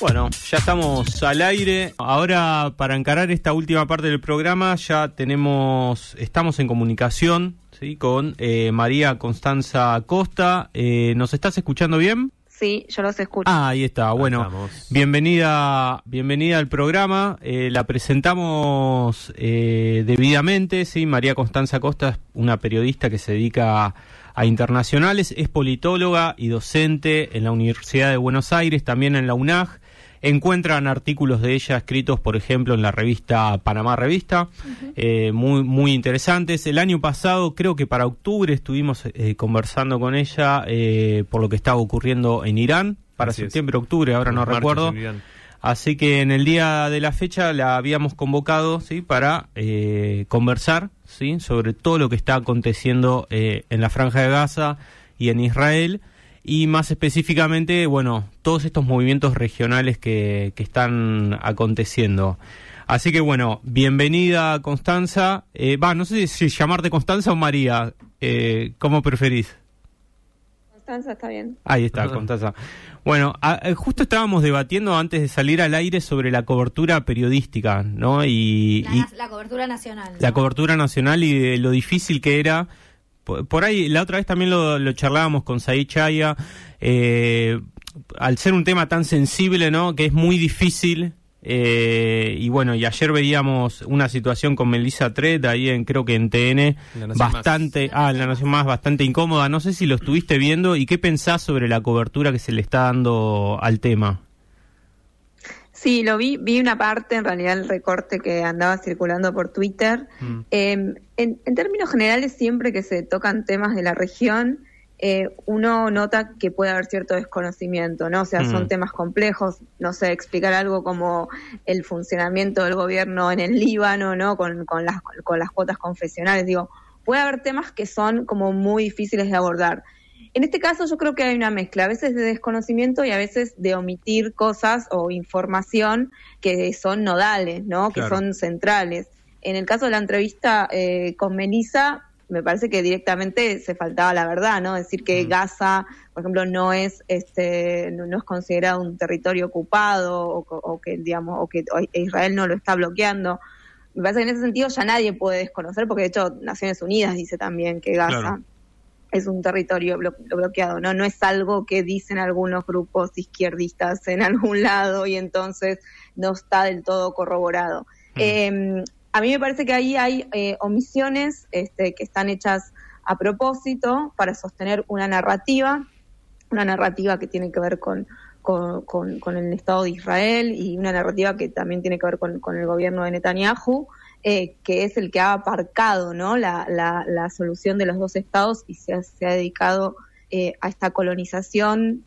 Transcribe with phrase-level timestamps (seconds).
[0.00, 1.92] Bueno, ya estamos al aire.
[1.98, 7.96] Ahora, para encarar esta última parte del programa, ya tenemos, estamos en comunicación ¿sí?
[7.96, 10.70] con eh, María Constanza Costa.
[10.72, 12.32] Eh, ¿Nos estás escuchando bien?
[12.48, 13.50] Sí, yo los escucho.
[13.50, 14.12] Ah, ahí está.
[14.12, 14.50] Bueno,
[14.88, 17.38] bienvenida, bienvenida al programa.
[17.42, 20.86] Eh, la presentamos debidamente.
[20.86, 23.94] Sí, María Constanza Costa es una periodista que se dedica a
[24.34, 29.34] a internacionales, es politóloga y docente en la Universidad de Buenos Aires, también en la
[29.34, 29.80] UNAG.
[30.22, 34.48] Encuentran artículos de ella escritos, por ejemplo, en la revista Panamá Revista,
[34.94, 36.66] eh, muy, muy interesantes.
[36.66, 41.48] El año pasado, creo que para octubre, estuvimos eh, conversando con ella eh, por lo
[41.48, 44.92] que estaba ocurriendo en Irán, para septiembre, octubre, ahora no recuerdo.
[45.62, 49.02] Así que en el día de la fecha la habíamos convocado ¿sí?
[49.02, 49.48] para
[50.28, 51.38] conversar ¿sí?
[51.38, 54.78] sobre todo lo que está aconteciendo en la Franja de Gaza
[55.18, 56.00] y en Israel
[56.42, 62.38] y más específicamente, bueno, todos estos movimientos regionales que, que están aconteciendo.
[62.90, 65.44] Así que bueno, bienvenida Constanza.
[65.54, 69.56] Eh, va, no sé si llamarte Constanza o María, eh, ¿cómo preferís?
[70.72, 71.56] Constanza está bien.
[71.62, 72.52] Ahí está, Constanza.
[73.04, 78.24] Bueno, eh, justo estábamos debatiendo antes de salir al aire sobre la cobertura periodística, ¿no?
[78.24, 78.84] Y
[79.16, 80.14] la, cobertura nacional.
[80.18, 82.66] La cobertura nacional y de lo difícil que era
[83.24, 86.36] por, ahí, la otra vez también lo, charlábamos con Said Chaya,
[86.80, 87.60] eh,
[88.18, 89.94] al ser un tema tan sensible, ¿no?
[89.94, 91.14] Que es muy difícil.
[91.42, 96.14] Eh, y bueno, y ayer veíamos una situación con Melissa Tret ahí en, creo que
[96.14, 96.76] en TN,
[97.16, 99.48] bastante, ah, en la Nación Más, bastante incómoda.
[99.48, 102.60] No sé si lo estuviste viendo y qué pensás sobre la cobertura que se le
[102.60, 104.20] está dando al tema.
[105.80, 110.08] Sí, lo vi, vi una parte, en realidad el recorte que andaba circulando por Twitter.
[110.20, 110.40] Mm.
[110.50, 114.58] Em, en, términos generales, siempre que se tocan temas de la región,
[114.98, 118.20] eh, uno nota que puede haber cierto desconocimiento, ¿no?
[118.20, 118.68] O sea, son mm.
[118.68, 121.30] temas complejos, no sé, explicar algo como
[121.64, 124.36] el funcionamiento del gobierno en el Líbano, ¿no?
[124.36, 126.68] Con, con, las, con las cuotas confesionales, digo,
[127.06, 129.82] puede haber temas que son como muy difíciles de abordar.
[130.32, 133.16] En este caso yo creo que hay una mezcla, a veces de desconocimiento y a
[133.16, 137.90] veces de omitir cosas o información que son nodales, ¿no?
[137.90, 139.08] Que son centrales.
[139.42, 144.14] En el caso de la entrevista eh, con Melissa, me parece que directamente se faltaba
[144.14, 144.74] la verdad, ¿no?
[144.74, 150.80] Decir que Gaza, por ejemplo, no es este no, es considerado un territorio ocupado o,
[150.80, 153.40] que digamos o que Israel no lo está bloqueando.
[153.94, 157.16] Me parece que en ese sentido ya nadie puede desconocer, porque de hecho Naciones Unidas
[157.16, 158.40] dice también que Gaza
[159.12, 160.94] es un territorio bloqueado, ¿no?
[160.94, 165.78] No es algo que dicen algunos grupos izquierdistas en algún lado y entonces
[166.16, 167.86] no está del todo corroborado.
[168.14, 168.20] Mm.
[168.20, 172.72] Em, a mí me parece que ahí hay eh, omisiones este, que están hechas
[173.04, 175.86] a propósito para sostener una narrativa,
[176.50, 178.06] una narrativa que tiene que ver con,
[178.42, 182.56] con, el Estado de Israel y una narrativa que también tiene que ver con, con
[182.56, 183.88] el gobierno de Netanyahu,
[184.22, 186.36] eh, que es el que ha aparcado ¿no?
[186.36, 189.96] la, la, solución de los dos estados y se ha, se ha dedicado
[190.30, 192.04] eh, a esta colonización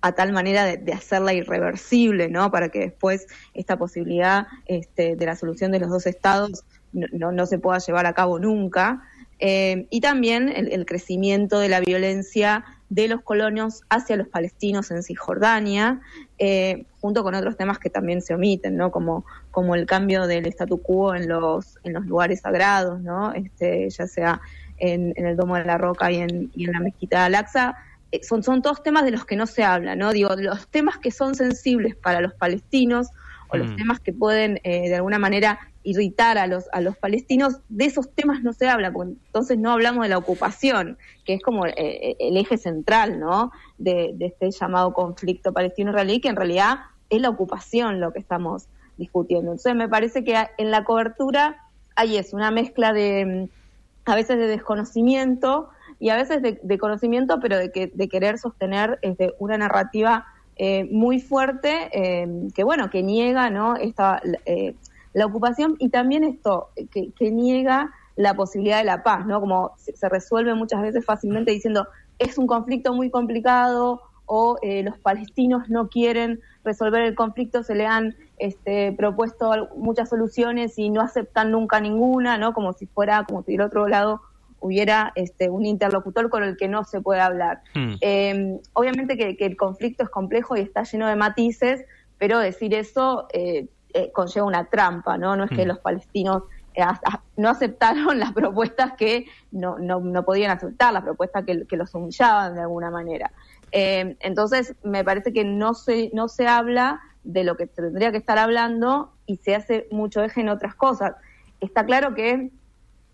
[0.00, 2.50] a tal manera de, hacerla irreversible, ¿no?
[2.50, 7.46] Para que después esta posibilidad este, de la solución de los dos estados no, no,
[7.46, 9.02] se pueda llevar a cabo nunca.
[9.40, 15.02] Eh, y también el, crecimiento de la violencia de los colonos hacia los palestinos en
[15.02, 16.00] Cisjordania,
[16.38, 18.90] eh, junto con otros temas que también se omiten, ¿no?
[18.90, 23.32] Como, como el cambio del statu quo en los, en los lugares sagrados, ¿no?
[23.34, 24.40] Este, ya sea
[24.78, 27.76] en, el Domo de la Roca y en, y en la Mezquita de Al-Aqsa,
[28.10, 30.12] eh, son, son todos temas de los que no se habla, ¿no?
[30.12, 33.08] Digo, los temas que son sensibles para los palestinos
[33.48, 33.76] o los mm.
[33.76, 38.10] temas que pueden eh, de alguna manera irritar a los, a los palestinos, de esos
[38.10, 41.72] temas no se habla, porque entonces no hablamos de la ocupación, que es como eh,
[41.76, 43.52] eh, el eje central, ¿no?
[43.78, 48.66] De, este llamado conflicto palestino-israelí, que en realidad es la ocupación lo que estamos
[48.98, 49.52] discutiendo.
[49.52, 51.56] Entonces me parece que en la cobertura
[51.96, 53.48] hay es una mezcla de,
[54.04, 58.98] a veces de desconocimiento y a veces de, conocimiento, pero de, que, de querer sostener
[59.00, 61.90] este, una narrativa eh, muy fuerte
[62.54, 63.76] que, bueno, que niega, ¿no?
[63.76, 64.20] Esta,
[65.12, 69.40] la ocupación y también esto que, niega la posibilidad de la paz, ¿no?
[69.40, 71.86] Como se, resuelve muchas veces fácilmente diciendo
[72.18, 77.74] es un conflicto muy complicado o eh, los palestinos no quieren resolver el conflicto, se
[77.74, 82.52] le han este, propuesto muchas soluciones y no aceptan nunca ninguna, ¿no?
[82.52, 84.20] Como si fuera, como si del otro lado
[84.60, 87.62] hubiera este, un interlocutor con el que no se puede hablar.
[87.74, 87.94] Hmm.
[88.00, 91.84] Em, obviamente que, el conflicto es complejo y está lleno de matices,
[92.18, 95.36] pero decir eso eh, eh, conlleva una trampa, ¿no?
[95.36, 95.68] No es que mm.
[95.68, 96.42] los palestinos
[96.74, 96.84] eh,
[97.36, 101.94] no aceptaron las propuestas que no, no, no podían aceptar, las propuestas que, que los
[101.94, 103.32] humillaban de alguna manera.
[103.72, 108.18] Eh, entonces, me parece que no se, no se habla de lo que tendría que
[108.18, 111.14] estar hablando y se hace mucho eje en otras cosas.
[111.60, 112.50] Está claro que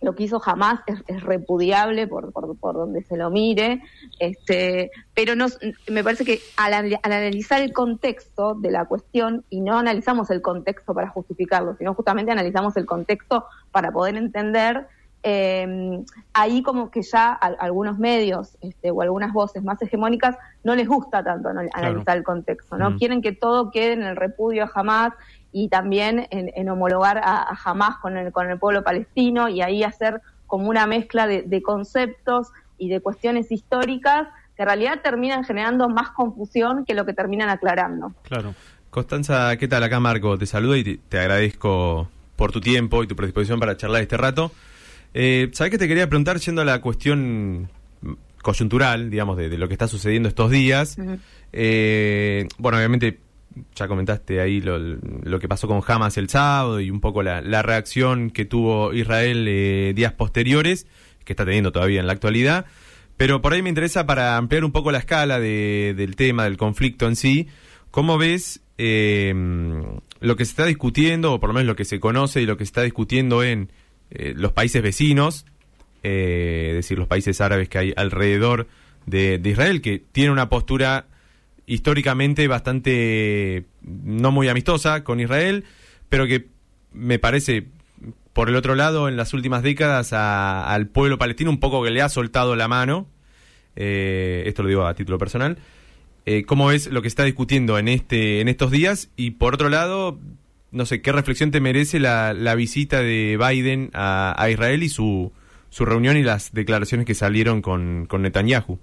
[0.04, 3.82] lo que hizo jamás es, repudiable por, por, donde se lo mire,
[4.20, 5.46] este, pero no,
[5.90, 10.94] me parece que al, analizar el contexto de la cuestión, y no analizamos el contexto
[10.94, 14.86] para justificarlo, sino justamente analizamos el contexto para poder entender,
[15.26, 16.04] eh,
[16.34, 21.24] ahí como que ya algunos medios este, o algunas voces más hegemónicas no les gusta
[21.24, 22.90] tanto analizar el contexto, ¿no?
[22.90, 22.98] Mm.
[22.98, 25.14] Quieren que todo quede en el repudio a jamás
[25.56, 29.84] y también en, homologar a, a, Hamas con el, con el pueblo palestino y ahí
[29.84, 35.88] hacer como una mezcla de, conceptos y de cuestiones históricas que en realidad terminan generando
[35.88, 38.12] más confusión que lo que terminan aclarando.
[38.24, 38.52] Claro.
[38.90, 39.84] Constanza, ¿qué tal?
[39.84, 44.02] Acá Marco, te saludo y te, agradezco por tu tiempo y tu predisposición para charlar
[44.02, 44.50] este rato.
[45.14, 47.68] Eh, ¿Sabes que te quería preguntar, siendo a la cuestión
[48.42, 50.96] coyuntural, digamos, de, lo que está sucediendo estos días?
[51.52, 53.20] eh, bueno, obviamente
[53.74, 58.30] ya comentaste ahí lo, que pasó con Hamas el sábado y un poco la, reacción
[58.30, 60.86] que tuvo Israel eh, días posteriores,
[61.24, 62.66] que está teniendo todavía en la actualidad.
[63.16, 67.06] Pero por ahí me interesa para ampliar un poco la escala del tema, del conflicto
[67.06, 67.48] en sí.
[67.90, 69.32] ¿Cómo ves eh,
[70.20, 72.56] lo que se está discutiendo, o por lo menos lo que se conoce y lo
[72.56, 73.70] que se está discutiendo en
[74.10, 75.46] eh, los países vecinos,
[76.02, 78.66] es decir, los países árabes que hay alrededor
[79.06, 81.06] de, de Israel, que tiene una postura
[81.66, 85.64] históricamente bastante no muy amistosa con Israel,
[86.08, 86.46] pero que
[86.92, 87.66] me parece,
[88.32, 92.02] por el otro lado, en las últimas décadas al pueblo palestino un poco que le
[92.02, 93.06] ha soltado la mano.
[93.76, 95.58] Eh, esto lo digo a título personal.
[96.26, 99.10] Eh, ¿Cómo es lo que está discutiendo en, este, en estos días?
[99.16, 100.18] Y por otro lado,
[100.70, 104.88] no sé, ¿qué reflexión te merece la, la visita de Biden a, a, Israel y
[104.88, 105.32] su,
[105.68, 108.78] su reunión y las declaraciones que salieron con, con Netanyahu?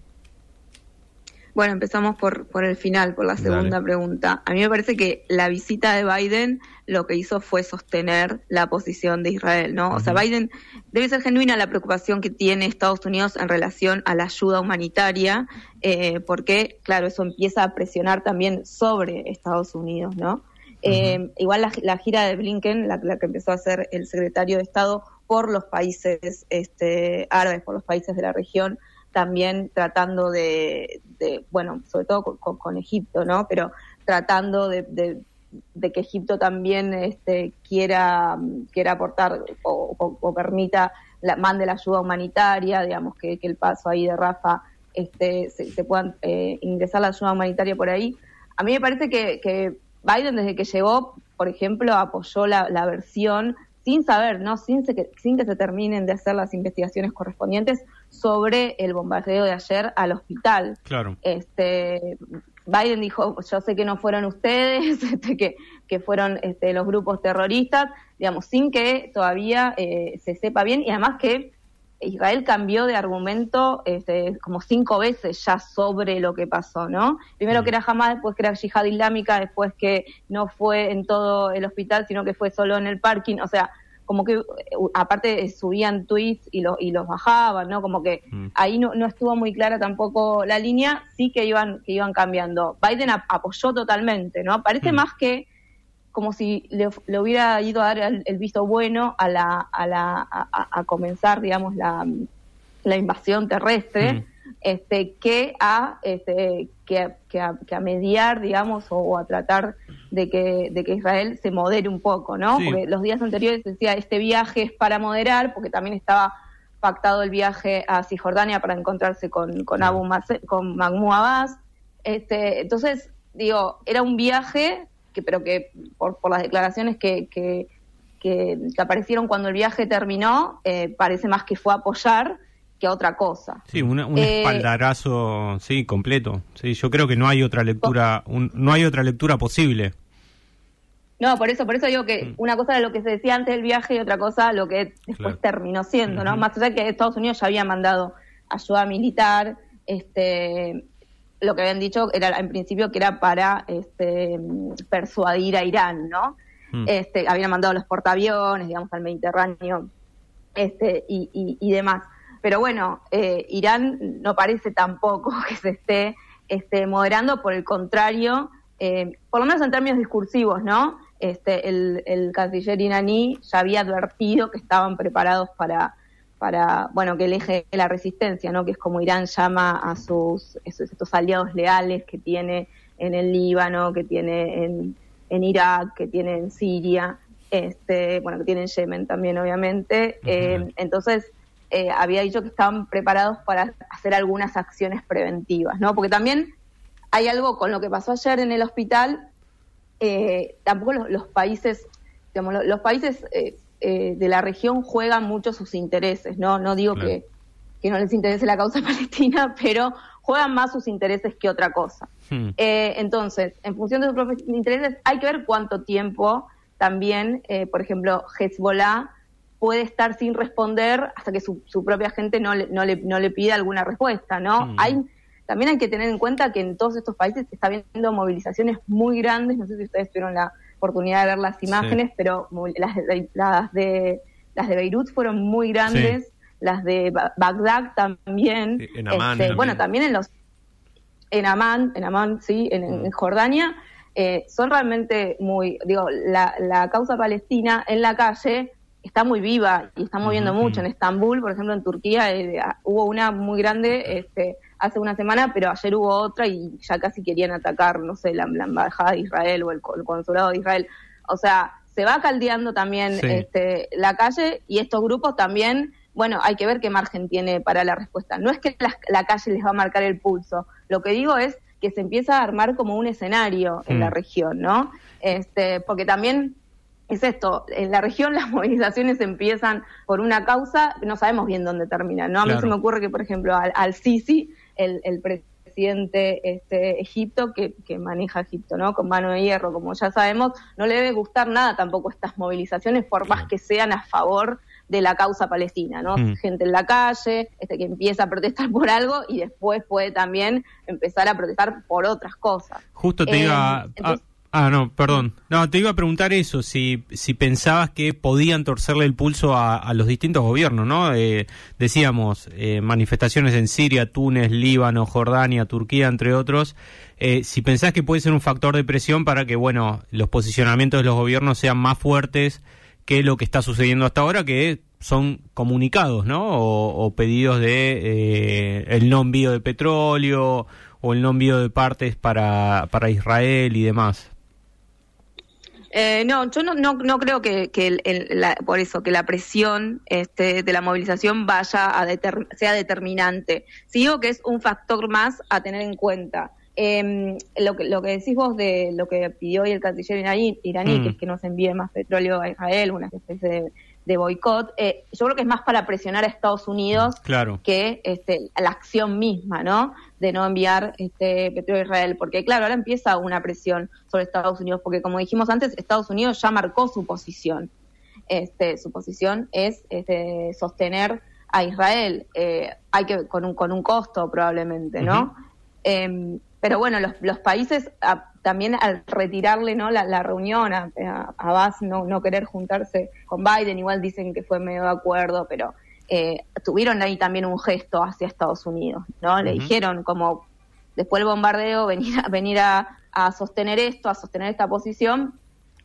[1.54, 4.42] Bueno, empezamos por, por el final, por la segunda pregunta.
[4.46, 8.68] A mí me parece que la visita de Biden lo que hizo fue sostener la
[8.68, 9.94] posición de Israel, ¿no?
[9.94, 10.50] O sea, Biden
[10.92, 15.48] debe ser genuina la preocupación que tiene Estados Unidos en relación a la ayuda humanitaria,
[15.82, 20.44] eh, porque, claro, eso empieza a presionar también sobre Estados Unidos, ¿no?
[20.84, 25.04] Eh, igual la, gira de Blinken, la, que empezó a hacer el secretario de Estado
[25.28, 28.80] por los países este, árabes, por los países de la región,
[29.12, 31.02] también tratando de,
[31.52, 33.48] bueno, sobre todo con, Egipto, ¿no?
[33.48, 33.72] Pero
[34.06, 35.22] tratando de,
[35.82, 38.38] que Egipto también este, quiera,
[38.72, 44.16] quiera aportar o, permita, la, mande la ayuda humanitaria, digamos, que, el paso ahí de
[44.16, 44.64] Rafa
[44.94, 48.18] este, se, se puedan eh, ingresar la ayuda humanitaria por ahí.
[48.58, 54.04] A mí me parece que, Biden desde que llegó, por ejemplo, apoyó la, versión sin
[54.04, 54.58] saber, ¿no?
[54.58, 59.94] Sin, sin que se terminen de hacer las investigaciones correspondientes sobre el bombardeo de ayer
[59.96, 60.78] al hospital.
[60.84, 61.18] Claro.
[61.24, 62.18] Este,
[62.66, 65.56] Biden dijo, yo sé que no fueron ustedes, este, que,
[65.88, 70.92] que fueron este, los grupos terroristas, digamos, sin que todavía eh, se sepa bien y
[70.92, 71.54] además que
[72.02, 77.20] Israel cambió de argumento este, como cinco veces ya sobre lo que pasó, ¿no?
[77.38, 77.64] Primero mm.
[77.64, 81.64] que era Hamas, después que era Yihad Islámica, después que no fue en todo el
[81.64, 83.70] hospital, sino que fue solo en el parking, o sea,
[84.12, 84.42] como que
[84.94, 87.82] aparte subían tweets y, y los bajaban, ¿no?
[87.82, 88.48] Como que mm.
[88.56, 92.76] ahí no, estuvo muy clara tampoco la línea, sí que iban, que iban cambiando.
[92.86, 94.64] Biden apoyó totalmente, ¿no?
[94.64, 94.96] Parece mm.
[94.96, 95.48] más que
[96.12, 96.90] como si le,
[97.20, 102.06] hubiera ido a dar el, visto bueno a la, a, la, a, comenzar, digamos, la,
[102.84, 104.26] la invasión terrestre, mm.
[104.62, 109.76] Este, que a, este, que, que, a, mediar, digamos, o, a tratar
[110.12, 112.58] de que, de que Israel se modere un poco, ¿no?
[112.64, 116.34] Porque los días anteriores decía, este viaje es para moderar, porque también estaba
[116.80, 120.08] pactado el viaje a Cisjordania para encontrarse con, con Abu
[120.48, 121.58] con Mahmoud Abbas.
[122.04, 127.68] Este, entonces, digo, era un viaje que pero que por, por las declaraciones que, que,
[128.20, 132.38] que, aparecieron cuando el viaje terminó, eh, parece más que fue a apoyar
[132.82, 133.64] que otra cosa.
[133.68, 136.42] Sí, un eh, espaldarazo, sí, completo.
[136.56, 139.94] Sí, yo creo que no hay otra lectura, no hay otra lectura posible.
[141.20, 142.34] No, por eso, por eso digo que mm.
[142.38, 144.96] una cosa era lo que se decía antes del viaje y otra cosa lo que
[145.06, 146.36] después terminó siendo, ¿no?
[146.36, 148.16] Más allá que Estados Unidos ya había mandado
[148.50, 150.84] ayuda militar, este,
[151.40, 154.40] lo que habían dicho era en principio que era para este,
[154.90, 156.36] persuadir a Irán, ¿no?
[156.72, 156.86] Mm.
[156.88, 159.90] Este, habían mandado los portaaviones, digamos, al Mediterráneo
[160.56, 162.04] este, y, y, demás.
[162.42, 166.16] Pero bueno, eh, Irán no parece tampoco que se esté
[166.48, 170.98] este, moderando, por el contrario, eh, por lo menos en términos discursivos, ¿no?
[171.20, 175.96] Este, el, el canciller iraní ya había advertido que estaban preparados para
[176.42, 178.66] para, bueno, que el eje de la resistencia, ¿no?
[178.66, 182.68] Que es como Irán llama a sus, estos aliados leales que tiene
[182.98, 184.96] en el Líbano, que tiene en,
[185.30, 187.20] en Irak, que tiene en Siria,
[187.52, 190.20] este, bueno, que tiene en Yemen también, obviamente.
[190.26, 191.32] Eh, entonces,
[191.72, 195.96] eh, había dicho que estaban preparados para hacer algunas acciones preventivas, ¿no?
[195.96, 196.54] Porque también
[197.12, 199.30] hay algo con lo que pasó ayer en el hospital,
[200.00, 201.88] eh, tampoco los, países,
[202.34, 203.24] digamos, los, países
[203.82, 206.60] de la región juegan mucho sus intereses, ¿no?
[206.60, 207.26] No digo que,
[207.82, 212.08] que no les interese la causa palestina, pero juegan más sus intereses que otra cosa.
[212.30, 212.50] Hmm.
[212.58, 216.48] Eh, entonces, en función de sus propios intereses, hay que ver cuánto tiempo
[216.78, 219.12] también, eh, por ejemplo, Hezbollah
[219.62, 223.30] puede estar sin responder hasta que su, propia gente no le, no, le, no le
[223.30, 224.66] pida alguna respuesta, ¿no?
[224.66, 224.76] Hmm.
[224.80, 225.06] Hay,
[225.46, 228.80] también hay que tener en cuenta que en todos estos países se está viendo movilizaciones
[228.88, 232.96] muy grandes, no sé si ustedes tuvieron la oportunidad de ver las imágenes, pero las
[232.96, 234.22] de, las de
[234.56, 238.88] las de Beirut fueron muy grandes las de Bagdad también.
[238.96, 240.32] En este, Bueno, también en los.
[241.30, 243.12] En Amán, en Amán, sí, en, mm.
[243.12, 243.76] Jordania,
[244.16, 245.78] eh, son realmente muy.
[245.86, 250.80] Digo, la, la causa palestina en la calle está muy viva y está moviendo mucho.
[250.80, 255.54] En Estambul, por ejemplo, en Turquía, eh, hubo una muy grande este, hace una semana,
[255.54, 259.64] pero ayer hubo otra y ya casi querían atacar, no sé, la, embajada de Israel
[259.64, 260.88] o el, consulado de Israel.
[261.28, 266.56] O sea, se va caldeando también este, la calle y estos grupos también bueno, hay
[266.56, 268.38] que ver qué margen tiene para la respuesta.
[268.38, 268.76] No es que
[269.10, 272.38] la, calle les va a marcar el pulso, lo que digo es que se empieza
[272.38, 274.14] a armar como un escenario en la mm.
[274.14, 274.92] región, ¿no?
[275.22, 276.56] Este, porque también
[277.12, 281.88] es esto, en la región las movilizaciones empiezan por una causa, no sabemos bien dónde
[281.88, 282.42] terminan, ¿no?
[282.42, 287.54] A mí se me ocurre que, por ejemplo, al, Sisi, el, el presidente este, Egipto,
[287.54, 288.94] que, que, maneja Egipto, ¿no?
[288.94, 293.06] Con mano de hierro, como ya sabemos, no le debe gustar nada tampoco estas movilizaciones,
[293.06, 294.60] por más que sean a favor
[294.92, 296.18] de la causa palestina, ¿no?
[296.18, 296.36] Mm.
[296.36, 300.66] Gente en la calle, este, que empieza a protestar por algo y después puede también
[300.86, 302.84] empezar a protestar por otras cosas.
[302.94, 303.86] Justo te iba...
[303.96, 304.16] Eh, ah,
[304.54, 305.34] no, perdón.
[305.50, 309.94] No, te iba a preguntar eso, si, si pensabas que podían torcerle el pulso a,
[309.94, 311.14] los distintos gobiernos, ¿no?
[311.14, 311.48] Eh,
[311.80, 316.76] decíamos, eh, manifestaciones en Siria, Túnez, Líbano, Jordania, Turquía, entre otros.
[317.44, 321.06] si pensás que puede ser un factor de presión para que, bueno, los posicionamientos de
[321.06, 322.62] los gobiernos sean más fuertes
[323.06, 326.46] que lo que está sucediendo hasta ahora, que son comunicados, ¿no?
[326.48, 330.68] O, pedidos de eh, el no envío de petróleo
[331.02, 334.32] o el no envío de partes para, para Israel y demás.
[335.94, 337.70] Eh, no, yo no, no, creo que,
[338.66, 342.08] por eso que la presión este, de la movilización vaya a
[342.56, 343.66] sea determinante.
[343.88, 346.52] Sí digo que es un factor más a tener en cuenta.
[346.78, 350.58] Eh, lo, que, lo que decís vos de lo que pidió hoy el canciller iraní,
[350.64, 351.18] iraní que es mm.
[351.18, 353.72] que no se envíe más petróleo a Israel, una especie
[354.06, 357.16] de, boicot, eh, yo creo que es más para presionar a Estados Unidos
[357.64, 359.94] que este, la acción misma, ¿no?
[360.22, 364.62] De no enviar este petróleo a Israel, porque claro, ahora empieza una presión sobre Estados
[364.62, 367.70] Unidos, porque como dijimos antes, Estados Unidos ya marcó su posición.
[368.30, 373.84] Este, su posición es este, sostener a Israel, eh, hay que con un, con un
[373.84, 375.36] costo probablemente, ¿no?
[376.62, 377.92] Pero bueno, los, los países
[378.44, 380.92] también al retirarle no la, reunión a,
[381.38, 385.74] a, no, no querer juntarse con Biden, igual dicen que fue medio de acuerdo, pero
[386.08, 389.42] eh, tuvieron ahí también un gesto hacia Estados Unidos, ¿no?
[389.42, 390.46] Le dijeron como
[390.96, 395.34] después del bombardeo venir a, venir a, a, sostener esto, a sostener esta posición.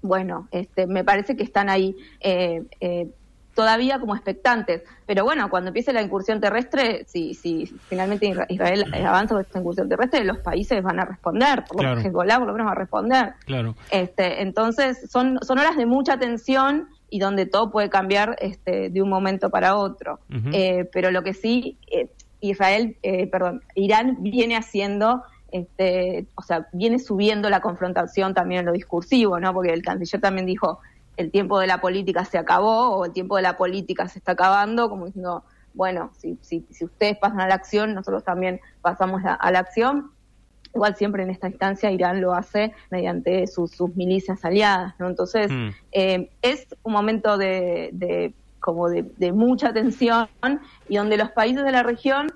[0.03, 3.09] Bueno, este, me parece que están ahí eh, eh,
[3.55, 4.83] todavía como expectantes.
[5.07, 9.89] Pero bueno, cuando empiece la incursión terrestre, si, si finalmente Israel avanza con esta incursión
[9.89, 13.35] terrestre, los países van a responder, por lo Hezbollah por lo menos va a responder.
[13.47, 13.75] Claro.
[13.91, 19.03] Este, entonces, son, son horas de mucha tensión y donde todo puede cambiar este, de
[19.03, 20.21] un momento para otro.
[20.53, 22.11] Eh, pero lo que sí, eh,
[22.41, 25.23] Israel, eh, perdón, Irán viene haciendo
[25.53, 29.55] este, o sea, viene subiendo la confrontación también en lo discursivo, ¿no?
[29.55, 30.81] Porque el canciller también dijo,
[31.17, 34.33] el tiempo de la política se acabó o el tiempo de la política se está
[34.33, 35.45] acabando, como diciendo,
[35.75, 40.11] bueno, si, si, si ustedes pasan a la acción, nosotros también pasamos a, la acción.
[40.77, 45.09] Igual siempre en esta instancia Irán lo hace mediante sus, milicias aliadas, ¿no?
[45.09, 45.69] Entonces, mm.
[45.93, 50.29] eh, es un momento de, de como de, de mucha tensión
[50.87, 52.31] y donde los países de la región,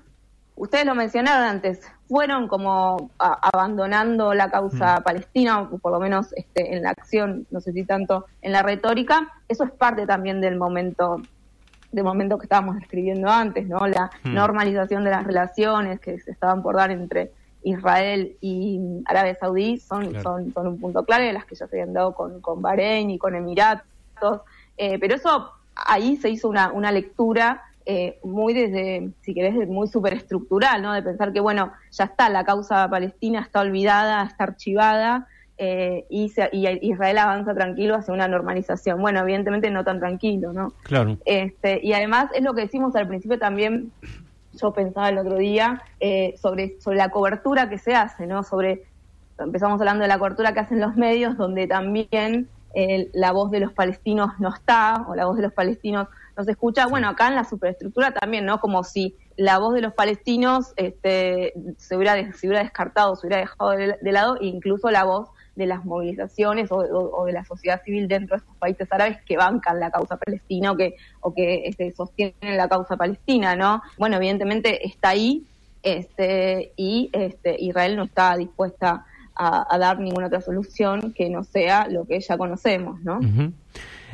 [0.57, 5.03] ustedes lo mencionaron antes, fueron como abandonando la causa mm.
[5.03, 8.63] palestina, o por lo menos este, en la acción, no sé si tanto en la
[8.63, 11.21] retórica, eso es parte también del momento
[11.93, 13.87] del momento que estábamos describiendo antes, ¿no?
[13.87, 14.33] La mm.
[14.33, 20.21] normalización de las relaciones que se estaban por dar entre Israel y Arabia Saudí son,
[20.23, 23.19] son, son un punto clave, las que ya se habían dado con, con Bahrein y
[23.19, 24.41] con Emiratos,
[24.77, 29.89] eh, pero eso ahí se hizo una, una lectura eh, muy desde, si querés, muy
[29.89, 30.93] superestructural, ¿no?
[30.93, 35.27] De pensar que, bueno, ya está, la causa palestina está olvidada, está archivada,
[35.63, 36.33] eh, y,
[36.81, 39.01] Israel avanza tranquilo hacia una normalización.
[39.01, 40.73] Bueno, evidentemente no tan tranquilo, ¿no?
[40.85, 41.19] Claro.
[41.27, 43.93] Este, y además es lo que decimos al principio también,
[44.53, 48.43] yo pensaba el otro día, eh, sobre, sobre la cobertura que se hace, ¿no?
[48.43, 48.85] Sobre,
[49.39, 52.49] empezamos hablando de la cobertura que hacen los medios, donde también
[53.13, 56.53] la voz de los palestinos no está, o la voz de los palestinos no se
[56.53, 56.87] escucha.
[56.87, 58.61] Bueno, acá en la superestructura también, ¿no?
[58.61, 63.41] Como si la voz de los palestinos este, se, hubiera, se hubiera descartado, se hubiera
[63.41, 68.09] dejado de, lado, e incluso la voz de las movilizaciones o, de la sociedad civil
[68.09, 71.93] dentro de estos países árabes que bancan la causa palestina o que, o que este,
[71.93, 73.83] sostienen la causa palestina, ¿no?
[73.99, 75.45] Bueno, evidentemente está ahí
[75.83, 79.05] este, y este, Israel no está dispuesta
[79.37, 83.21] a, dar ninguna otra solución que no sea lo que ya conocemos, ¿no?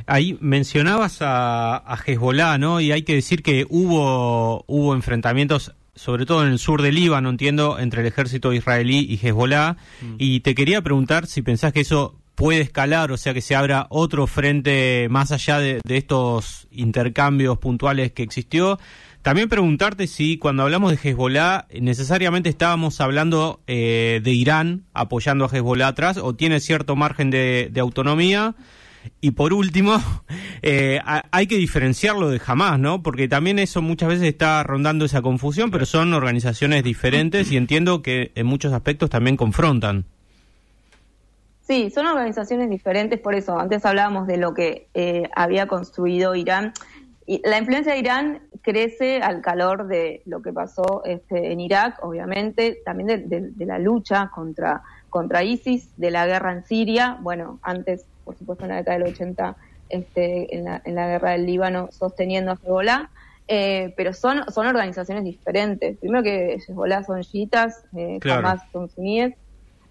[0.07, 2.81] Ahí mencionabas a, a Hezbollah, ¿no?
[2.81, 7.31] Y hay que decir que hubo, hubo enfrentamientos sobre todo en el sur del Líbano,
[7.31, 9.77] entiendo, entre el ejército israelí y Hezbollah.
[10.01, 10.15] Mm.
[10.19, 13.87] Y te quería preguntar si pensás que eso puede escalar, o sea, que se abra
[13.89, 18.79] otro frente más allá de, estos intercambios puntuales que existió.
[19.23, 25.49] También preguntarte si cuando hablamos de Hezbollah necesariamente estábamos hablando eh, de Irán apoyando a
[25.49, 28.55] Hezbollah atrás o tiene cierto margen de, de autonomía.
[29.21, 30.01] Y por último,
[30.63, 33.03] eh, hay que diferenciarlo de Hamas, ¿no?
[33.03, 38.03] Porque también eso muchas veces está rondando esa confusión, pero son organizaciones diferentes y entiendo
[38.03, 40.07] que en muchos aspectos también confrontan.
[41.67, 46.73] Sí, son organizaciones diferentes, por eso antes hablábamos de lo que eh, había construido Irán.
[47.27, 51.99] Y la influencia de Irán crece al calor de lo que pasó este, en Irak,
[52.05, 57.19] obviamente, también de, la lucha contra, contra ISIS, de la guerra en Siria.
[57.21, 59.57] Bueno, antes por supuesto en la década del 80
[59.89, 63.09] este, en, la, en la guerra del Líbano sosteniendo a Hezbollah,
[63.49, 65.97] eh, pero son, son organizaciones diferentes.
[65.99, 69.35] Primero que Hezbollah son chiitas, eh, jamás son suníes,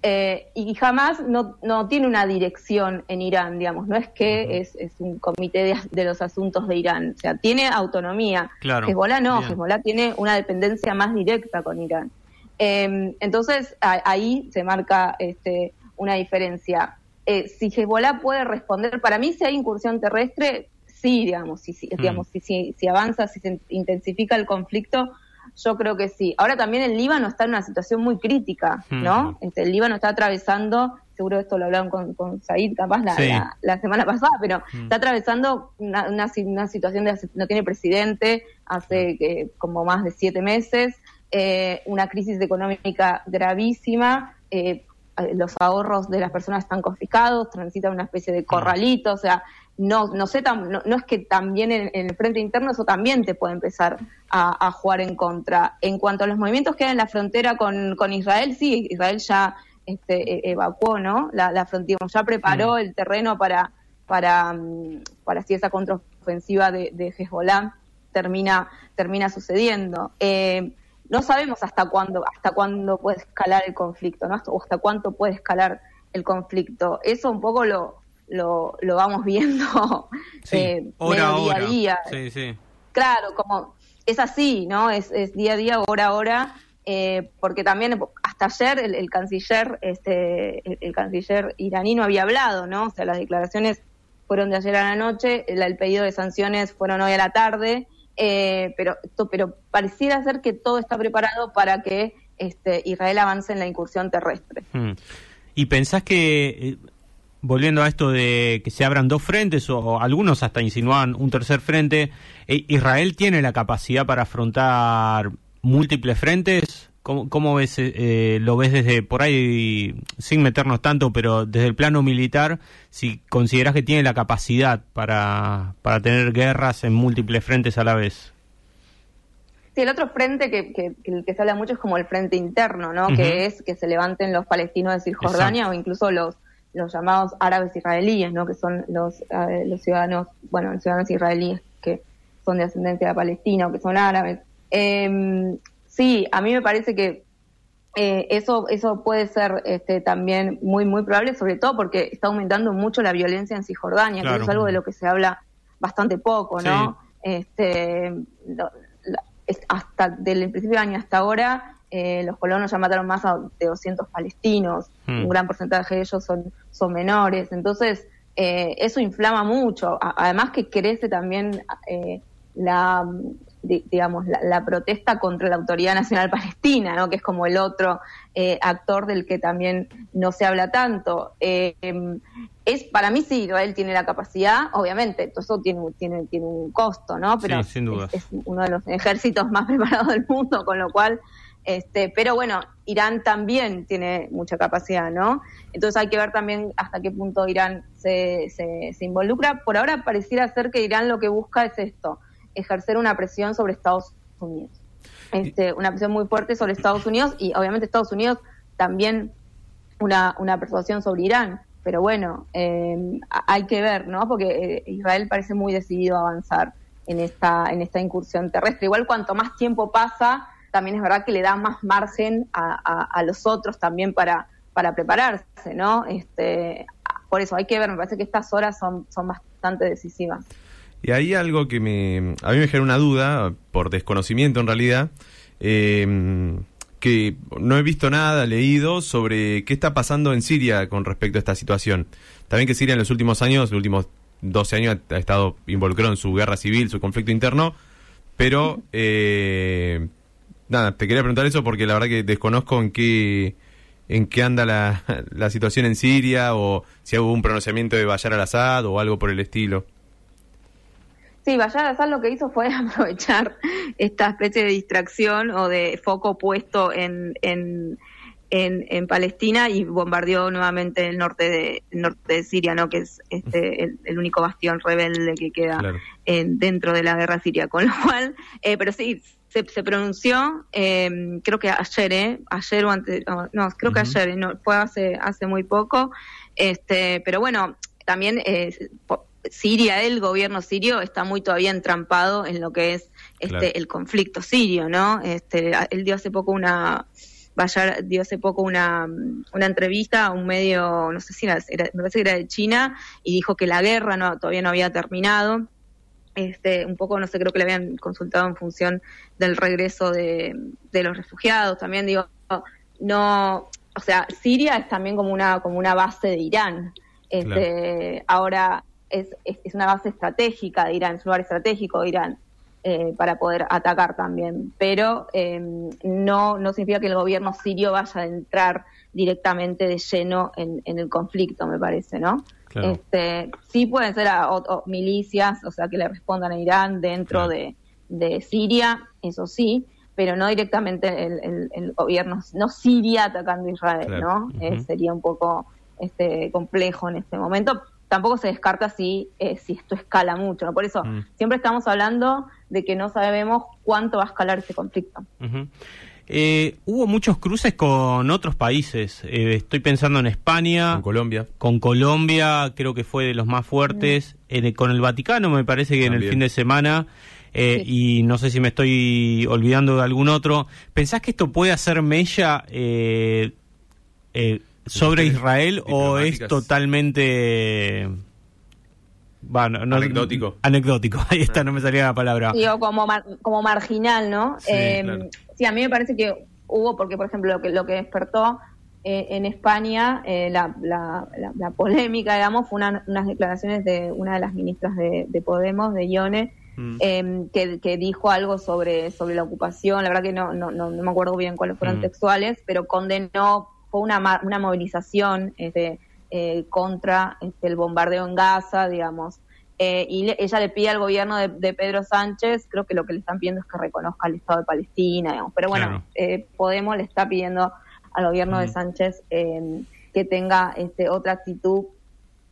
[0.07, 4.75] eh, y jamás no, no tiene una dirección en Irán, digamos, no es que es,
[4.75, 8.51] es, un comité de, los asuntos de Irán, o sea, tiene autonomía.
[8.59, 8.87] Claro.
[8.87, 12.11] Hezbollah no, Hezbollah tiene una dependencia más directa con Irán.
[12.59, 19.33] Eh, entonces ahí se marca este, una diferencia eh, si Hezbollah puede responder, para mí
[19.33, 22.39] si hay incursión terrestre, sí, digamos, si, si, digamos, mm.
[22.39, 25.11] si, si, avanza, si se intensifica el conflicto,
[25.55, 26.35] yo creo que sí.
[26.37, 29.31] Ahora también el Líbano está en una situación muy crítica, ¿no?
[29.33, 29.37] Mm.
[29.41, 33.79] Este, el Líbano está atravesando, seguro esto lo hablaron con, con Said capaz la, la,
[33.79, 34.83] semana pasada, pero mm.
[34.83, 40.41] está atravesando una, una, situación de no tiene presidente hace que, como más de siete
[40.41, 40.95] meses,
[41.31, 44.85] eh, una crisis económica gravísima, eh,
[45.33, 49.43] los ahorros de las personas están confiscados, transitan una especie de corralito, o sea,
[49.77, 53.53] no, no sé, no, es que también en, el frente interno eso también te puede
[53.53, 53.97] empezar
[54.29, 55.77] a, jugar en contra.
[55.81, 59.19] En cuanto a los movimientos que hay en la frontera con, con Israel, sí, Israel
[59.19, 61.29] ya este, e, evacuó, ¿no?
[61.33, 63.71] La, frontera, ya preparó el terreno para,
[64.05, 67.75] para, mm, para si esa contraofensiva de, de Hezbollah
[68.11, 70.11] termina, termina sucediendo.
[70.19, 70.73] Eh,
[71.09, 74.41] no sabemos hasta cuándo, hasta cuándo puede escalar el conflicto, ¿no?
[74.47, 75.81] O hasta cuánto puede escalar
[76.13, 76.99] el conflicto.
[77.03, 80.09] Eso un poco lo, lo, lo vamos viendo
[80.51, 81.99] eh, día a día.
[82.09, 82.57] Sí, sí.
[82.91, 84.89] Claro, como es así, ¿no?
[84.89, 89.79] Es, es día a día, hora a hora, eh, porque también hasta ayer el, canciller,
[89.81, 92.85] este, el, canciller iraní no había hablado, ¿no?
[92.85, 93.81] O sea, las declaraciones
[94.27, 97.31] fueron de ayer a la noche, el, el pedido de sanciones fueron hoy a la
[97.31, 97.87] tarde.
[98.17, 98.97] Eh, pero,
[99.29, 104.11] pero pareciera ser que todo está preparado para que este, Israel avance en la incursión
[104.11, 104.63] terrestre.
[104.73, 104.91] Hmm.
[105.53, 106.77] ¿Y pensás que, eh,
[107.41, 111.61] volviendo a esto de que se abran dos frentes, o, algunos hasta insinúan un tercer
[111.61, 112.11] frente,
[112.47, 116.89] eh, ¿Israel tiene la capacidad para afrontar múltiples frentes?
[117.05, 122.01] ¿Cómo, ves, eh, lo ves desde por ahí, sin meternos tanto, pero desde el plano
[122.01, 122.57] militar,
[122.89, 127.93] si consideras que tiene la capacidad para, para tener guerras en múltiples frentes a la
[127.93, 128.33] vez?
[129.75, 132.91] Sí, el otro frente que, que, que se habla mucho es como el frente interno,
[132.91, 133.09] ¿no?
[133.09, 136.35] Que es que se levanten los palestinos de Cisjordania o incluso los,
[136.73, 138.47] los llamados árabes israelíes, ¿no?
[138.47, 142.01] Que son los, eh, los ciudadanos, bueno, los ciudadanos israelíes que
[142.43, 144.39] son de ascendencia palestina o que son árabes.
[144.71, 145.59] Eh,
[145.95, 147.23] Sí, a mí me parece que
[147.95, 152.73] eh, eso, eso puede ser este, también muy, muy probable, sobre todo porque está aumentando
[152.73, 155.41] mucho la violencia en Cisjordania, que es algo de lo que se habla
[155.79, 156.97] bastante poco, ¿no?
[157.23, 158.13] Este,
[159.69, 163.23] hasta del principio del año hasta ahora, eh, los colonos ya mataron más
[163.57, 165.23] de 200 palestinos, hmm.
[165.23, 168.05] un gran porcentaje de ellos son, son menores, entonces
[168.35, 171.63] eh, eso inflama mucho, además que crece también
[172.53, 173.05] la
[173.67, 177.09] digamos, la, protesta contra la Autoridad Nacional Palestina, ¿no?
[177.09, 177.99] que es como el otro
[178.33, 181.33] eh, actor del que también no se habla tanto.
[181.39, 181.75] Eh,
[182.65, 186.71] es Para mí sí, Israel tiene la capacidad, obviamente, todo eso tiene, tiene, tiene un
[186.71, 187.37] costo, ¿no?
[187.39, 187.75] pero Es,
[188.13, 191.19] es uno de los ejércitos más preparados del mundo, con lo cual
[191.65, 195.41] este, pero bueno, Irán también tiene mucha capacidad, ¿no?
[195.73, 199.63] Entonces hay que ver también hasta qué punto Irán se, se, involucra.
[199.65, 202.19] Por ahora pareciera ser que Irán lo que busca es esto,
[202.55, 204.71] ejercer una presión sobre Estados Unidos.
[205.31, 208.39] Este, una presión muy fuerte sobre Estados Unidos y obviamente Estados Unidos
[208.77, 209.31] también
[209.99, 211.61] una, una persuasión sobre Irán.
[211.83, 214.27] Pero bueno, eh, hay que ver, ¿no?
[214.27, 216.73] Porque eh, Israel parece muy decidido a avanzar
[217.05, 218.85] en esta, en esta incursión terrestre.
[218.85, 223.45] Igual cuanto más tiempo pasa, también es verdad que le da más margen a, los
[223.45, 226.05] otros también para, para prepararse, ¿no?
[226.05, 226.87] Este,
[227.29, 230.43] por eso hay que ver, me parece que estas horas son, son bastante decisivas.
[231.03, 235.11] Y hay algo que me, a mí me genera una duda, por desconocimiento en realidad,
[235.59, 236.57] eh,
[236.99, 241.39] que no he visto nada, leído sobre qué está pasando en Siria con respecto a
[241.39, 242.07] esta situación.
[242.47, 244.07] También que Siria en los últimos años, los últimos
[244.41, 247.75] 12 años, ha estado involucrado en su guerra civil, su conflicto interno,
[248.37, 250.07] pero eh,
[250.67, 253.55] nada, te quería preguntar eso porque la verdad que desconozco en qué
[254.07, 258.33] en qué anda la, la situación en Siria o si hubo un pronunciamiento de Bayar
[258.33, 259.85] al-Assad o algo por el estilo.
[261.45, 263.57] Sí, Bayar al-Assad lo que hizo fue aprovechar
[263.99, 267.99] esta especie de distracción o de foco puesto en, en,
[268.49, 272.89] en, Palestina y bombardeó nuevamente el norte de, norte de Siria, ¿no?
[272.89, 275.79] que es este, el, único bastión rebelde que queda
[276.25, 277.67] en, dentro de la guerra siria.
[277.67, 281.09] Con lo cual, eh, pero sí, se, pronunció, eh,
[281.43, 282.39] creo que ayer, ¿eh?
[282.49, 286.11] Ayer o antes, no, creo que ayer, no, fue hace, hace muy poco.
[286.55, 288.77] Este, pero bueno, también eh,
[289.51, 294.41] Siria, el gobierno sirio, está muy todavía entrampado en lo que es este el conflicto
[294.41, 295.21] sirio, ¿no?
[295.23, 297.07] Este, él dio hace poco una
[297.55, 299.07] Bayar dio hace poco una,
[299.53, 301.59] una entrevista a un medio, no sé si era,
[301.93, 304.91] me parece que era de China, y dijo que la guerra no, todavía no había
[304.91, 305.65] terminado,
[306.35, 309.01] este, un poco, no sé, creo que le habían consultado en función
[309.39, 310.53] del regreso de,
[310.91, 312.27] los refugiados, también digo,
[312.99, 316.93] no, o sea, Siria es también como una, como una base de Irán,
[317.29, 322.37] este, ahora es, es, una base estratégica de Irán, es un lugar estratégico de Irán.
[322.87, 328.21] Eh, para poder atacar también, pero em, no, no significa que el gobierno sirio vaya
[328.21, 332.43] a entrar directamente de lleno en, en el conflicto, me parece, ¿no?
[332.83, 334.27] Este, sí pueden ser
[334.85, 337.75] milicias, o sea, que le respondan a Irán dentro de,
[338.41, 344.49] Siria, eso sí, pero no directamente el, gobierno, no Siria atacando a Israel, ¿no?
[344.59, 345.65] Eh, sería un poco
[345.99, 347.81] este complejo en este momento.
[348.07, 350.73] Tampoco se descarta si, eh, si esto escala mucho, ¿no?
[350.73, 351.25] Por eso mm.
[351.37, 355.23] siempre estamos hablando de que no sabemos cuánto va a escalar este conflicto.
[356.27, 359.23] Eh, hubo muchos cruces con otros países.
[359.25, 360.93] Eh, estoy pensando en España.
[360.93, 361.47] Con Colombia.
[361.57, 364.35] Con Colombia, creo que fue de los más fuertes.
[364.75, 367.07] con el Vaticano, me parece que en el fin de semana.
[367.53, 370.67] Eh, y no sé si me estoy olvidando de algún otro.
[370.93, 372.65] ¿Pensás que esto puede hacer mella
[374.85, 378.09] sobre Israel o es totalmente
[379.53, 380.57] anecdótico.
[380.61, 382.51] Anecdótico, ahí está, no me salía la palabra.
[382.53, 383.07] Digo, como,
[383.41, 384.57] como marginal, ¿no?
[384.59, 387.85] Sí, eh, sí, a mí me parece que hubo, porque por ejemplo lo que, lo
[387.85, 388.59] que despertó
[389.03, 394.39] eh, en España eh, la, la, la, polémica, digamos, fue unas declaraciones de una de
[394.39, 396.97] las ministras de, Podemos, de Ione, mm.
[397.01, 401.11] em, que, dijo algo sobre, sobre la ocupación, la verdad que no, no, no, me
[401.11, 402.01] acuerdo bien cuáles fueron mm.
[402.01, 408.89] textuales, pero condenó, fue una, una movilización este, eh, contra este, el bombardeo en Gaza,
[408.89, 409.39] digamos.
[409.79, 413.19] Eh, y ella le pide al gobierno de, Pedro Sánchez, creo que lo que le
[413.19, 415.53] están pidiendo es que reconozca el Estado de Palestina, digamos.
[415.55, 417.71] Pero bueno, eh, Podemos le está pidiendo
[418.11, 421.85] al gobierno de Sánchez que tenga este, otra actitud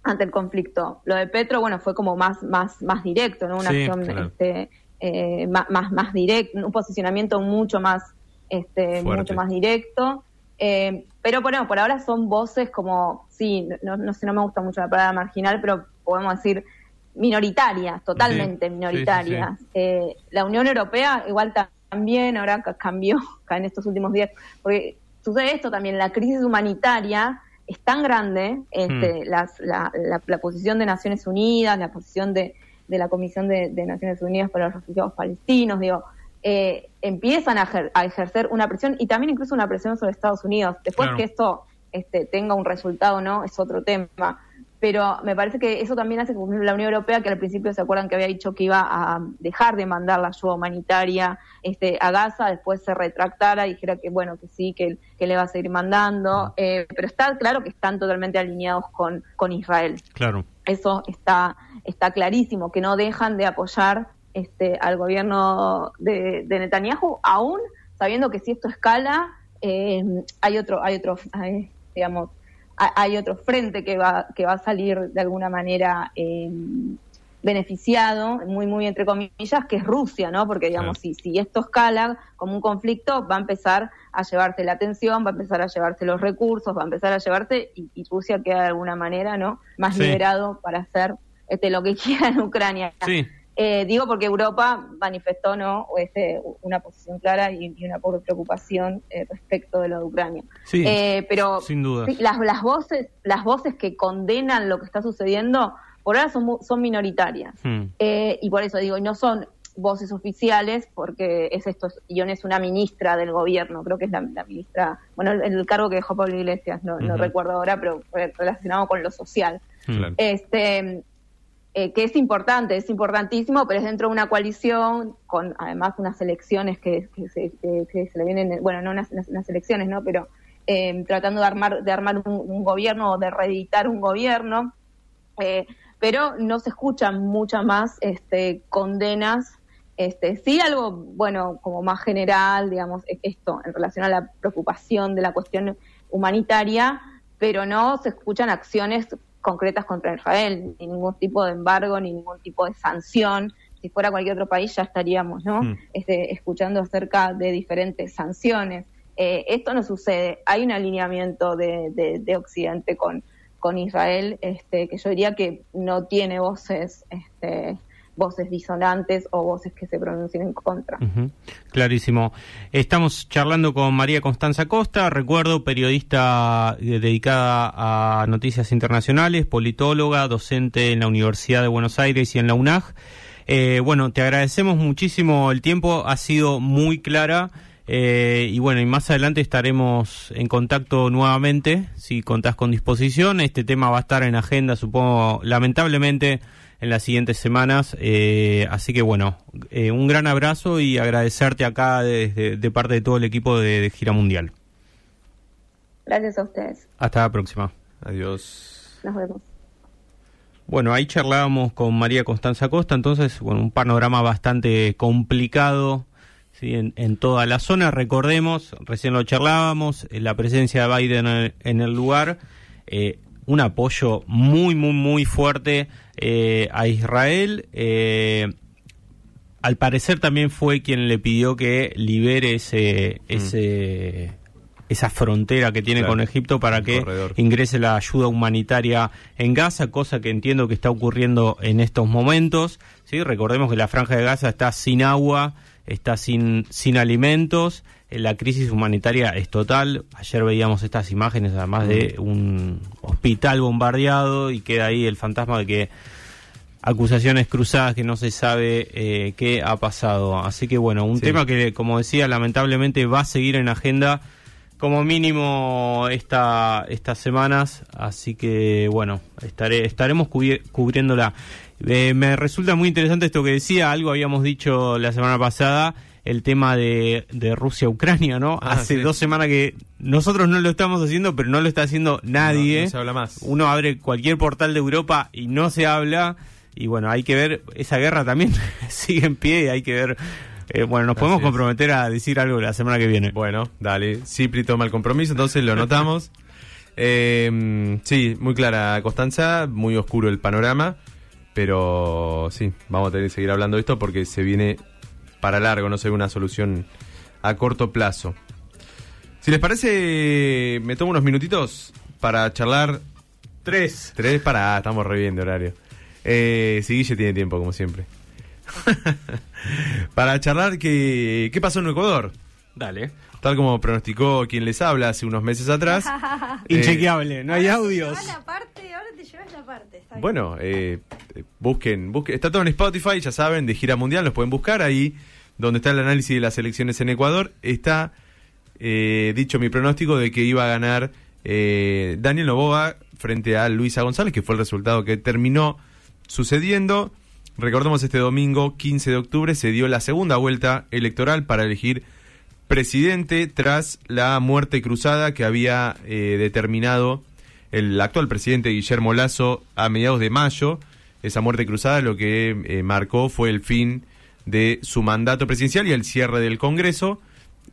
[0.01, 1.01] ante el conflicto.
[1.03, 3.57] Lo de Petro, bueno, fue como más, más, más directo, ¿no?
[3.57, 4.69] Una acción este,
[5.49, 8.01] más, más, más directo, un posicionamiento mucho más,
[8.47, 10.23] este, mucho más directo.
[10.57, 14.61] Eh, pero bueno, por ahora son voces como, sí, no, no sé, no me gusta
[14.61, 16.65] mucho la palabra marginal, pero podemos decir
[17.15, 19.57] minoritarias, totalmente minoritarias.
[19.73, 21.53] Eh, la Unión Europea igual
[21.89, 23.17] también ahora cambió
[23.49, 24.31] en estos últimos días,
[24.61, 29.29] porque sucede esto también, la crisis humanitaria es tan grande, este, hmm.
[29.29, 29.91] la,
[30.27, 32.53] la, posición de Naciones Unidas, la posición de,
[32.89, 36.03] de la Comisión de, de Naciones Unidas para los Refugiados Palestinos, digo,
[36.43, 40.75] eh, empiezan a, ejercer una presión y también incluso una presión sobre Estados Unidos.
[40.83, 44.41] Después que esto este, tenga un resultado o no es otro tema.
[44.79, 47.79] pero me parece que eso también hace que la Unión Europea, que al principio se
[47.79, 52.11] acuerdan que había dicho que iba a dejar de mandar la ayuda humanitaria este, a
[52.11, 55.47] Gaza, después se retractara y dijera que bueno, que sí, que, que le va a
[55.47, 60.01] seguir mandando, eh, pero está claro que están totalmente alineados con, con Israel.
[60.13, 60.43] Claro.
[60.65, 67.59] Eso está, está clarísimo, que no dejan de apoyar este, al gobierno de, Netanyahu, aún
[67.97, 69.29] sabiendo que si esto escala,
[69.61, 70.03] eh,
[70.41, 71.17] hay otro, hay otro,
[71.95, 72.29] digamos,
[72.75, 76.49] hay otro frente que va, que va a salir de alguna manera eh,
[77.43, 80.47] beneficiado, muy, muy entre comillas, que es Rusia, ¿no?
[80.47, 84.71] Porque, digamos, si, si esto escala como un conflicto, va a empezar a llevarse la
[84.71, 88.41] atención, va a empezar a llevarse los recursos, va a empezar a llevarse, y, Rusia
[88.41, 89.59] queda de alguna manera, ¿no?
[89.77, 91.15] Más liberado para hacer
[91.47, 92.93] este, lo que quiera en Ucrania.
[93.05, 93.27] Sí.
[93.55, 99.81] Eh, digo porque Europa manifestó no este, una posición clara y, una preocupación eh, respecto
[99.81, 100.43] de lo de Ucrania.
[100.65, 102.07] Sí, eh, pero sin duda.
[102.19, 106.81] las, las, voces, las voces que condenan lo que está sucediendo por ahora son, son
[106.81, 107.53] minoritarias.
[107.63, 107.85] Hmm.
[107.99, 112.59] y por eso digo, y no son voces oficiales, porque es esto, Ion es una
[112.59, 116.83] ministra del gobierno, creo que es la, ministra, bueno, el, cargo que dejó Pablo Iglesias,
[116.83, 118.01] no, no recuerdo ahora, pero
[118.37, 119.61] relacionado con lo social.
[120.17, 121.03] Este
[121.75, 126.21] eh, que es importante, es importantísimo, pero es dentro de una coalición con además unas
[126.21, 127.51] elecciones que, se,
[128.13, 129.09] le vienen, bueno, no unas,
[129.49, 130.03] elecciones, ¿no?
[130.03, 130.27] Pero
[130.67, 134.73] eh, tratando de armar, de armar un, gobierno o de reeditar un gobierno,
[135.39, 135.65] eh,
[135.97, 139.57] pero no se escuchan muchas más este, condenas.
[139.97, 145.23] Este, sí, algo, bueno, como más general, digamos, esto en relación a la preocupación de
[145.23, 145.75] la cuestión
[146.11, 147.01] humanitaria,
[147.39, 149.07] pero no se escuchan acciones
[149.43, 153.53] concretas contra Israel, ni ningún tipo de embargo, ni ningún tipo de sanción.
[153.81, 155.61] Si fuera cualquier otro país ya estaríamos ¿no?
[155.61, 155.77] Mm.
[155.91, 158.85] Este, escuchando acerca de diferentes sanciones.
[159.17, 160.39] Eh, esto no sucede.
[160.45, 163.21] Hay un alineamiento de, de, Occidente con,
[163.59, 167.77] con Israel este, que yo diría que no tiene voces este,
[168.15, 170.99] voces disonantes o voces que se pronuncien en contra.
[171.71, 172.33] Clarísimo.
[172.71, 177.71] Estamos charlando con María Constanza Costa, recuerdo, periodista eh, dedicada
[178.21, 182.95] a noticias internacionales, politóloga, docente en la Universidad de Buenos Aires y en la UNAG.
[183.47, 187.51] Eh, bueno, te agradecemos muchísimo el tiempo, ha sido muy clara.
[187.85, 193.41] Eh, y bueno, y más adelante estaremos en contacto nuevamente, si contás con disposición.
[193.41, 196.39] Este tema va a estar en agenda, supongo, lamentablemente,
[196.83, 197.95] en las siguientes semanas.
[197.97, 199.37] Eh, así que bueno,
[199.71, 203.89] eh, un gran abrazo y agradecerte acá de, de, parte de todo el equipo de,
[203.89, 204.51] Gira Mundial.
[206.05, 206.89] Gracias a ustedes.
[206.97, 207.71] Hasta la próxima.
[208.01, 208.99] Adiós.
[209.01, 209.41] Nos vemos.
[210.67, 216.05] Bueno, ahí charlábamos con María Constanza Costa, entonces, bueno, un panorama bastante complicado
[216.51, 216.73] ¿sí?
[216.73, 217.91] en, toda la zona.
[217.91, 222.39] Recordemos, recién lo charlábamos, eh, la presencia de Biden en el, lugar,
[223.45, 227.67] un apoyo muy, muy, muy fuerte eh, a Israel.
[227.73, 228.53] Eh,
[229.61, 233.33] al parecer también fue quien le pidió que libere ese, mm.
[233.33, 234.43] ese
[234.93, 237.03] esa frontera que tiene con Egipto para que
[237.35, 242.79] ingrese la ayuda humanitaria en Gaza, cosa que entiendo que está ocurriendo en estos momentos.
[243.03, 243.23] ¿sí?
[243.23, 248.35] Recordemos que la franja de Gaza está sin agua, está sin, sin alimentos, eh, la
[248.35, 250.05] crisis humanitaria es total.
[250.13, 252.21] Ayer veíamos estas imágenes, además de mm.
[252.21, 255.89] un hospital bombardeado, y queda ahí el fantasma de que
[256.81, 260.37] acusaciones cruzadas que no se sabe eh, qué ha pasado.
[260.39, 264.21] Así que bueno, un tema que, como decía, lamentablemente va a seguir en agenda
[264.77, 267.83] como mínimo esta, estas semanas.
[267.95, 271.33] Así que bueno, estaré, estaremos cubriéndola.
[271.85, 276.43] Eh, me resulta muy interesante esto que decía, algo habíamos dicho la semana pasada, el
[276.43, 278.59] tema de, de Rusia-Ucrania, ¿no?
[278.61, 282.19] Ah, Hace dos semanas que nosotros no lo estamos haciendo, pero no lo está haciendo
[282.23, 282.83] nadie.
[282.83, 283.39] No, se habla más.
[283.41, 286.37] Uno abre cualquier portal de Europa y no se habla.
[286.75, 288.53] Y bueno, hay que ver, esa guerra también
[288.89, 290.17] sigue en pie y hay que ver
[290.69, 293.31] eh, bueno, nos podemos comprometer a decir algo la semana que viene.
[293.31, 294.21] Bueno, dale.
[294.25, 296.31] Cipri toma el compromiso, entonces lo notamos.
[296.97, 300.95] eh, sí, muy clara Constanza, muy oscuro el panorama.
[301.53, 304.77] Pero sí, vamos a tener que seguir hablando de esto porque se viene
[305.39, 306.85] para largo, no se ve una solución
[307.41, 308.33] a corto plazo.
[309.41, 313.01] Si les parece, me tomo unos minutitos para charlar.
[313.63, 314.13] Tres.
[314.15, 314.77] Tres para.
[314.77, 315.73] estamos re bien de horario.
[316.23, 318.05] Eh, Guille tiene tiempo, como siempre.
[320.15, 322.31] para charlar qué, qué pasó en Ecuador.
[322.75, 323.11] Dale.
[323.43, 326.05] Tal como pronosticó quien les habla hace unos meses atrás.
[326.69, 328.17] Inchequeable, no hay audios.
[330.21, 330.99] Bueno, eh,
[331.59, 335.17] busquen, busquen, está todo en Spotify, ya saben, de gira mundial, los pueden buscar ahí,
[335.57, 338.13] donde está el análisis de las elecciones en Ecuador, está
[338.79, 341.11] eh, dicho mi pronóstico de que iba a ganar
[341.43, 345.77] eh, Daniel Noboa frente a Luisa González, que fue el resultado que terminó
[346.29, 347.11] sucediendo.
[347.57, 352.03] Recordemos este domingo 15 de octubre se dio la segunda vuelta electoral para elegir
[352.67, 357.23] presidente tras la muerte cruzada que había eh, determinado
[357.71, 360.79] el actual presidente Guillermo Lazo a mediados de mayo.
[361.23, 364.05] Esa muerte cruzada lo que eh, marcó fue el fin
[364.45, 367.21] de su mandato presidencial y el cierre del Congreso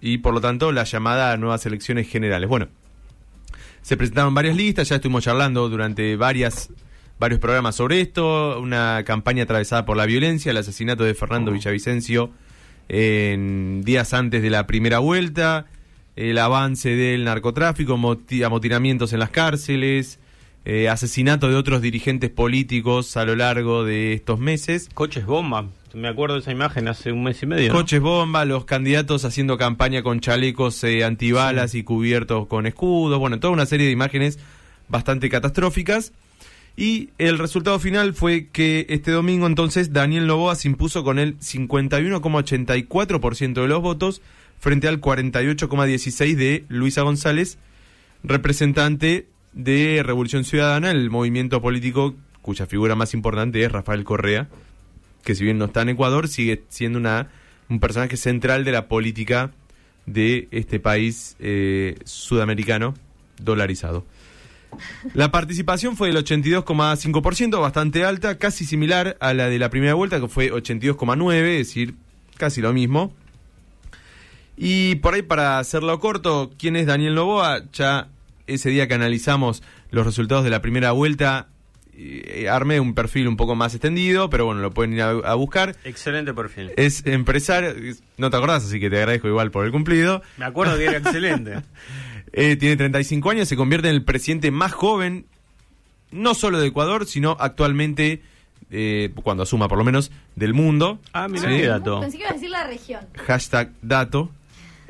[0.00, 2.48] y por lo tanto la llamada a nuevas elecciones generales.
[2.48, 2.68] Bueno,
[3.82, 6.70] se presentaron varias listas, ya estuvimos charlando durante varias
[7.18, 12.30] varios programas sobre esto, una campaña atravesada por la violencia, el asesinato de Fernando Villavicencio
[12.92, 15.66] en días antes de la primera vuelta,
[16.16, 20.18] el avance del narcotráfico, amotinamientos en las cárceles,
[20.64, 24.88] eh, asesinato de otros dirigentes políticos a lo largo de estos meses.
[24.92, 27.72] Coches bomba, me acuerdo de esa imagen hace un mes y medio.
[27.72, 33.38] Coches bomba, los candidatos haciendo campaña con chalecos eh, antibalas y cubiertos con escudos, bueno,
[33.38, 34.40] toda una serie de imágenes
[34.88, 36.12] bastante catastróficas.
[36.76, 41.38] Y el resultado final fue que este domingo entonces Daniel Novoa se impuso con el
[41.38, 44.22] 51,84% de los votos
[44.58, 47.58] frente al 48,16% de Luisa González,
[48.22, 54.48] representante de Revolución Ciudadana, el movimiento político cuya figura más importante es Rafael Correa,
[55.24, 57.28] que si bien no está en Ecuador, sigue siendo una,
[57.68, 59.50] un personaje central de la política
[60.06, 62.94] de este país eh, sudamericano
[63.42, 64.06] dolarizado.
[65.14, 70.20] La participación fue del 82,5%, bastante alta, casi similar a la de la primera vuelta,
[70.20, 71.94] que fue 82,9%, es decir,
[72.36, 73.12] casi lo mismo.
[74.56, 77.62] Y por ahí, para hacerlo corto, ¿quién es Daniel Novoa?
[77.72, 78.08] Ya
[78.46, 81.48] ese día que analizamos los resultados de la primera vuelta,
[81.94, 85.76] eh, armé un perfil un poco más extendido, pero bueno, lo pueden ir a, buscar.
[85.84, 86.72] Excelente perfil.
[86.76, 87.74] Es empresario,
[88.16, 90.22] no te acordás, así que te agradezco igual por el cumplido.
[90.36, 91.54] Me acuerdo que era excelente.
[92.32, 95.26] Eh, tiene 35 años, se convierte en el presidente más joven,
[96.10, 98.22] no solo de Ecuador, sino actualmente,
[98.70, 100.98] eh, cuando asuma por lo menos, del mundo.
[101.12, 102.00] Ah, mira qué dato.
[102.00, 103.00] Pensé que iba a decir la región.
[103.26, 104.30] Hashtag dato.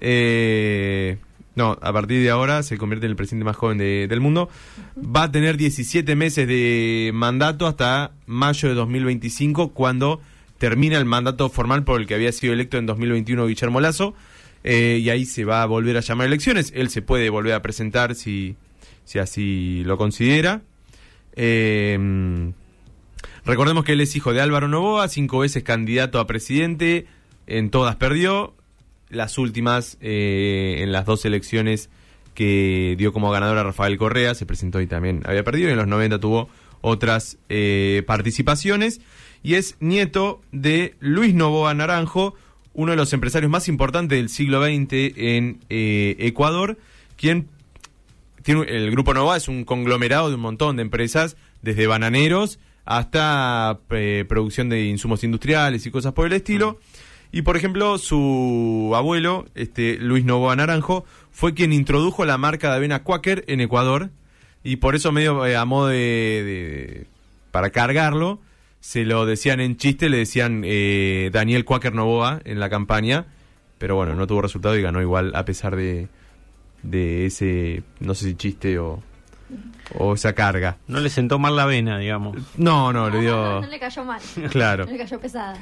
[0.00, 1.18] Eh,
[1.56, 4.48] no, a partir de ahora se convierte en el presidente más joven del mundo.
[4.96, 10.20] Va a tener 17 meses de mandato hasta mayo de 2025, cuando
[10.58, 14.14] termina el mandato formal por el que había sido electo en 2021 Guillermo Lazo.
[14.62, 16.72] Eh, y ahí se va a volver a llamar elecciones.
[16.74, 18.56] Él se puede volver a presentar si,
[19.04, 20.62] si así lo considera.
[21.34, 22.52] Eh,
[23.44, 27.06] recordemos que él es hijo de Álvaro Novoa, cinco veces candidato a presidente,
[27.46, 28.54] en todas perdió.
[29.08, 31.90] Las últimas, eh, en las dos elecciones
[32.34, 35.68] que dio como ganador a Rafael Correa, se presentó y también había perdido.
[35.68, 36.48] Y en los 90 tuvo
[36.80, 37.38] otras
[38.06, 39.00] participaciones.
[39.42, 42.36] Y es nieto de Luis Novoa Naranjo,
[42.74, 46.78] uno de los empresarios más importantes del siglo XX en eh, Ecuador,
[47.16, 47.48] quien
[48.42, 53.78] tiene el grupo Nova es un conglomerado de un montón de empresas, desde bananeros hasta
[53.90, 56.80] eh, producción de insumos industriales y cosas por el estilo.
[57.32, 62.76] Y por ejemplo, su abuelo, este Luis Novoa Naranjo, fue quien introdujo la marca de
[62.76, 64.10] avena Quaker en Ecuador
[64.64, 67.06] y por eso medio eh, a modo de,
[67.52, 68.40] para cargarlo
[68.80, 73.26] se lo decían en chiste, le decían eh, Daniel Quaker Novoa en la campaña,
[73.78, 76.08] pero bueno, no tuvo resultado y ganó igual a pesar de,
[76.82, 79.02] de ese, no sé si chiste o,
[79.94, 80.78] o esa carga.
[80.86, 82.36] No le sentó mal la vena, digamos.
[82.56, 83.60] No, no, le dio...
[83.60, 84.20] No, le cayó mal.
[84.50, 84.86] Claro.
[84.86, 85.54] No le cayó pesada.